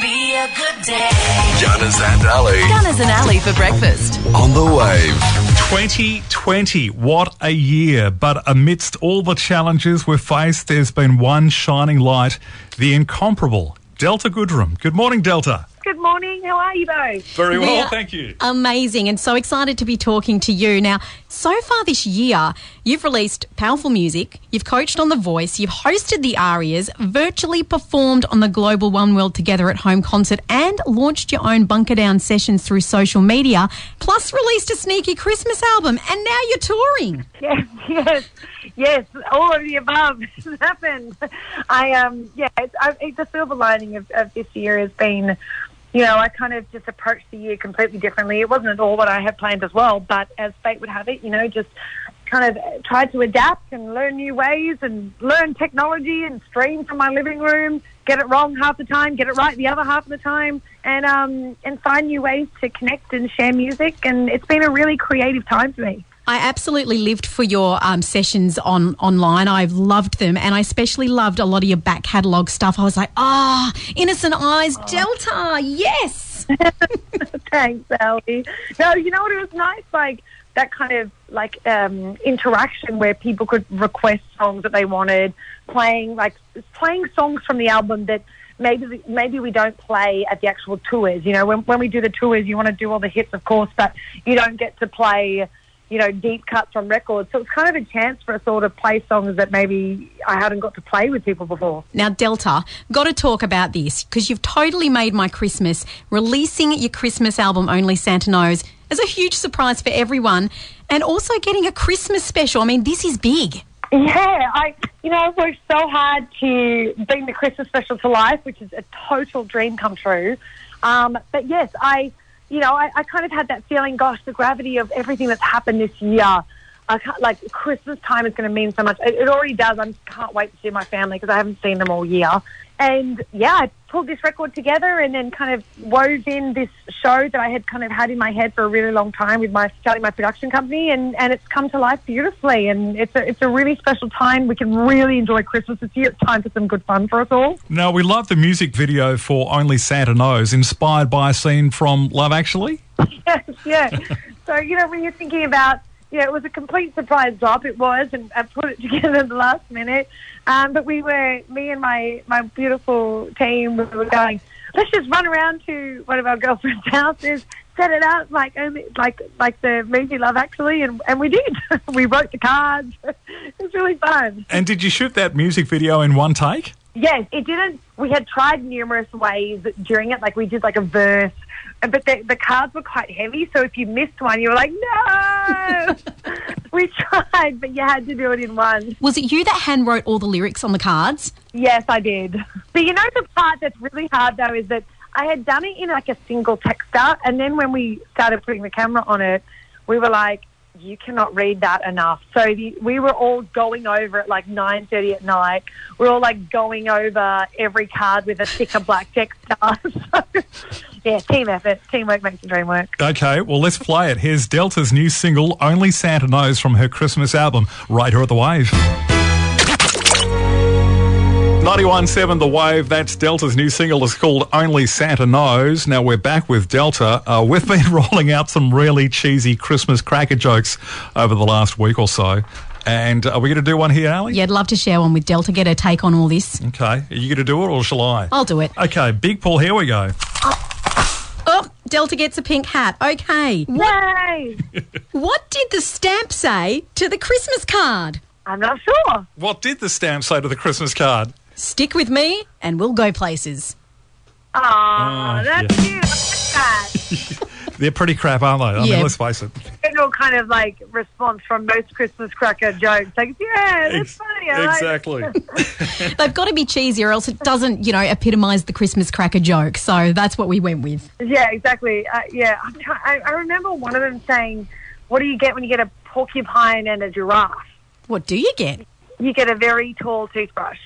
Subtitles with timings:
[0.00, 1.10] be a good day.
[1.60, 2.60] Gunners and Ali.
[2.60, 4.18] Gunners and Ali for breakfast.
[4.34, 5.14] on the wave.
[5.68, 8.10] 2020, what a year.
[8.10, 12.38] But amidst all the challenges we've faced, there's been one shining light
[12.78, 14.78] the incomparable Delta Goodrem.
[14.80, 15.66] Good morning, Delta.
[16.10, 16.42] Good morning.
[16.42, 17.36] How are you both?
[17.36, 18.34] Very well, are thank you.
[18.40, 20.80] Amazing, and so excited to be talking to you.
[20.80, 20.98] Now,
[21.28, 22.52] so far this year,
[22.82, 28.24] you've released powerful music, you've coached on The Voice, you've hosted the ARIAs, virtually performed
[28.24, 32.18] on the Global One World Together at Home concert, and launched your own bunker down
[32.18, 33.68] sessions through social media,
[34.00, 37.26] plus released a sneaky Christmas album, and now you're touring.
[37.40, 38.28] Yes, yes,
[38.76, 39.06] yes.
[39.32, 41.16] All of the above has happened.
[41.70, 42.48] I um, yeah.
[42.58, 45.36] It's, I, it's the silver lining of, of this year has been,
[45.92, 48.40] you know, I kind of just approached the year completely differently.
[48.40, 51.08] It wasn't at all what I had planned as well, but as fate would have
[51.08, 51.68] it, you know, just
[52.26, 56.98] kind of tried to adapt and learn new ways and learn technology and stream from
[56.98, 57.82] my living room.
[58.06, 60.62] Get it wrong half the time, get it right the other half of the time,
[60.84, 63.96] and um, and find new ways to connect and share music.
[64.04, 66.04] And it's been a really creative time for me.
[66.30, 69.48] I absolutely lived for your um, sessions on online.
[69.48, 72.78] I've loved them, and I especially loved a lot of your back catalogue stuff.
[72.78, 76.46] I was like, ah, Innocent Eyes, Delta, yes.
[77.50, 78.44] Thanks, Ellie.
[78.78, 79.32] No, you know what?
[79.32, 80.22] It was nice, like
[80.54, 85.34] that kind of like um, interaction where people could request songs that they wanted,
[85.66, 86.36] playing like
[86.74, 88.22] playing songs from the album that
[88.60, 91.26] maybe maybe we don't play at the actual tours.
[91.26, 93.32] You know, when when we do the tours, you want to do all the hits,
[93.32, 95.48] of course, but you don't get to play.
[95.90, 97.30] You know, deep cuts from records.
[97.32, 100.38] So it's kind of a chance for us all to play songs that maybe I
[100.38, 101.84] hadn't got to play with people before.
[101.92, 105.84] Now, Delta, got to talk about this because you've totally made my Christmas.
[106.08, 110.50] Releasing your Christmas album, Only Santa Knows, is a huge surprise for everyone,
[110.88, 112.62] and also getting a Christmas special.
[112.62, 113.62] I mean, this is big.
[113.92, 118.40] Yeah, I you know I've worked so hard to bring the Christmas special to life,
[118.44, 120.36] which is a total dream come true.
[120.82, 122.12] Um, but yes, I
[122.50, 123.96] you know I, I kind of had that feeling.
[123.96, 126.44] Gosh, the gravity of everything that's happened this year.
[126.90, 128.98] I can't, like Christmas time is going to mean so much.
[129.00, 129.78] It, it already does.
[129.78, 132.28] I can't wait to see my family because I haven't seen them all year.
[132.80, 136.70] And yeah, I pulled this record together and then kind of wove in this
[137.02, 139.40] show that I had kind of had in my head for a really long time
[139.40, 142.68] with my starting my production company, and, and it's come to life beautifully.
[142.68, 144.48] And it's a it's a really special time.
[144.48, 146.08] We can really enjoy Christmas this year.
[146.08, 147.58] It's time for some good fun for us all.
[147.68, 152.08] Now, we love the music video for Only Santa Knows, inspired by a scene from
[152.08, 152.80] Love Actually.
[153.26, 153.90] yes, yeah.
[154.46, 155.80] so you know when you're thinking about
[156.10, 157.64] yeah, it was a complete surprise drop.
[157.64, 160.08] It was, and I put it together at the last minute.
[160.46, 164.40] Um, but we were, me and my my beautiful team, we were going.
[164.74, 167.44] Let's just run around to one of our girlfriends' houses,
[167.76, 171.56] set it up like only like like the movie Love Actually, and and we did.
[171.94, 172.94] we wrote the cards.
[173.04, 173.16] it
[173.60, 174.46] was really fun.
[174.50, 176.72] And did you shoot that music video in one take?
[176.94, 177.80] Yes, it didn't.
[177.96, 180.20] We had tried numerous ways during it.
[180.20, 181.32] Like we did like a verse,
[181.80, 183.48] but the, the cards were quite heavy.
[183.54, 185.96] So if you missed one, you were like, no.
[186.72, 188.96] we tried, but you had to do it in one.
[189.00, 191.32] Was it you that hand wrote all the lyrics on the cards?
[191.52, 192.36] Yes, I did.
[192.72, 194.84] But you know the part that's really hard though is that
[195.14, 198.62] I had done it in like a single texter, and then when we started putting
[198.62, 199.42] the camera on it,
[199.86, 200.42] we were like,
[200.82, 202.22] you cannot read that enough.
[202.34, 205.64] So the, we were all going over at like 9.30 at night.
[205.98, 209.78] We are all like going over every card with a thicker black texter.
[210.34, 211.80] so, yeah, team effort.
[211.90, 212.88] Teamwork makes the dream work.
[213.00, 214.18] Okay, well, let's play it.
[214.18, 218.70] Here's Delta's new single, Only Santa Knows, from her Christmas album, right at The Wave.
[221.60, 224.02] 91.7 The Wave, that's Delta's new single.
[224.02, 225.86] It's called Only Santa Knows.
[225.86, 227.22] Now we're back with Delta.
[227.30, 230.78] Uh, we've been rolling out some really cheesy Christmas cracker jokes
[231.14, 232.40] over the last week or so.
[232.86, 234.32] And are we going to do one here, Ali?
[234.32, 236.64] Yeah, I'd love to share one with Delta, get her take on all this.
[236.64, 238.28] Okay, are you going to do it or shall I?
[238.32, 238.72] I'll do it.
[238.78, 240.10] Okay, Big Paul, here we go.
[241.46, 242.96] Oh, Delta gets a pink hat.
[243.02, 243.64] Okay.
[243.64, 244.56] What, Yay!
[245.12, 248.20] what did the stamp say to the Christmas card?
[248.46, 249.26] I'm not sure.
[249.36, 251.34] What did the stamp say to the Christmas card?
[251.60, 253.76] Stick with me and we'll go places.
[254.54, 255.82] Aw, Oh, that's yeah.
[255.84, 256.04] cute.
[256.56, 256.92] I like
[257.38, 257.46] that.
[257.78, 258.66] They're pretty crap, aren't they?
[258.80, 258.94] I Yeah.
[258.94, 259.50] mean, let's face it.
[259.82, 263.10] General kind of like response from most Christmas cracker jokes.
[263.16, 264.50] Like, yeah, that's Ex- funny.
[264.50, 266.14] I like exactly.
[266.18, 269.38] They've got to be cheesy or else it doesn't, you know, epitomise the Christmas cracker
[269.38, 269.76] joke.
[269.76, 271.10] So that's what we went with.
[271.20, 272.06] Yeah, exactly.
[272.08, 272.58] Uh, yeah,
[273.04, 274.66] I, I remember one of them saying,
[275.08, 277.54] "What do you get when you get a porcupine and a giraffe?
[278.08, 278.86] What do you get?
[279.18, 280.78] You get a very tall toothbrush."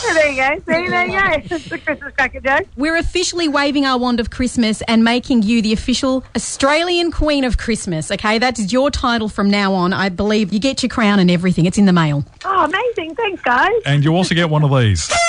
[0.00, 0.56] So there you go.
[0.56, 1.56] See, there you go.
[1.56, 2.66] It's the Christmas cracker joke.
[2.76, 7.58] We're officially waving our wand of Christmas and making you the official Australian Queen of
[7.58, 8.10] Christmas.
[8.10, 9.92] Okay, that is your title from now on.
[9.92, 11.66] I believe you get your crown and everything.
[11.66, 12.24] It's in the mail.
[12.44, 13.14] Oh, amazing!
[13.14, 13.74] Thanks, guys.
[13.84, 15.08] and you also get one of these.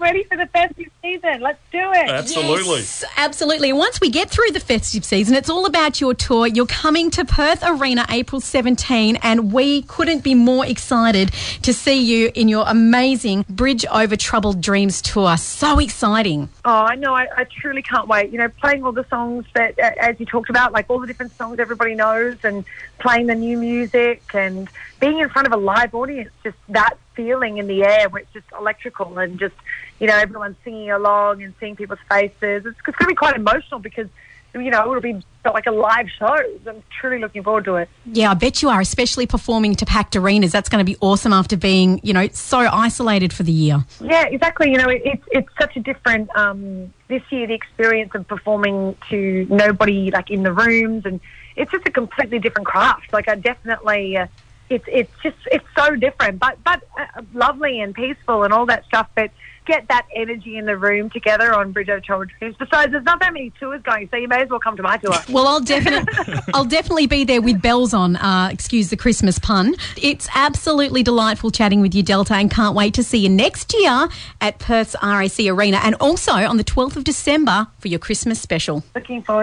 [0.00, 1.40] ready for the festive season.
[1.40, 2.08] Let's do it.
[2.08, 2.78] Absolutely.
[2.78, 3.72] Yes, absolutely.
[3.72, 6.46] Once we get through the festive season, it's all about your tour.
[6.46, 11.30] You're coming to Perth Arena April 17, and we couldn't be more excited
[11.62, 15.36] to see you in your amazing Bridge Over Troubled Dreams tour.
[15.36, 16.48] So exciting.
[16.64, 17.14] Oh, I know.
[17.14, 18.30] I, I truly can't wait.
[18.30, 21.06] You know, playing all the songs that, uh, as you talked about, like all the
[21.06, 22.64] different songs everybody knows, and
[22.98, 24.68] playing the new music, and
[25.00, 28.32] being in front of a live audience, just that feeling in the air where it's
[28.32, 29.54] just electrical, and just
[30.00, 32.66] you know everyone singing along and seeing people's faces.
[32.66, 34.08] It's, it's going to be quite emotional because
[34.54, 36.36] you know it'll be like a live show.
[36.66, 37.88] I'm truly looking forward to it.
[38.06, 40.52] Yeah, I bet you are, especially performing to packed arenas.
[40.52, 43.84] That's going to be awesome after being, you know, so isolated for the year.
[44.00, 44.70] Yeah, exactly.
[44.70, 47.46] You know, it, it's it's such a different um, this year.
[47.46, 51.20] The experience of performing to nobody like in the rooms, and
[51.56, 53.12] it's just a completely different craft.
[53.12, 54.26] Like I definitely, uh,
[54.70, 58.84] it's it's just it's so different, but but uh, lovely and peaceful and all that
[58.86, 59.08] stuff.
[59.14, 59.30] But
[59.66, 62.56] get that energy in the room together on Bridge Over Troubled Dreams.
[62.58, 64.96] Besides, there's not that many tours going, so you may as well come to my
[64.96, 65.14] tour.
[65.28, 66.12] Well, I'll definitely,
[66.54, 68.16] I'll definitely be there with bells on.
[68.16, 69.74] Uh, excuse the Christmas pun.
[70.00, 74.08] It's absolutely delightful chatting with you, Delta, and can't wait to see you next year
[74.40, 78.84] at Perth's RAC Arena, and also on the 12th of December for your Christmas special.
[78.94, 79.42] Looking forward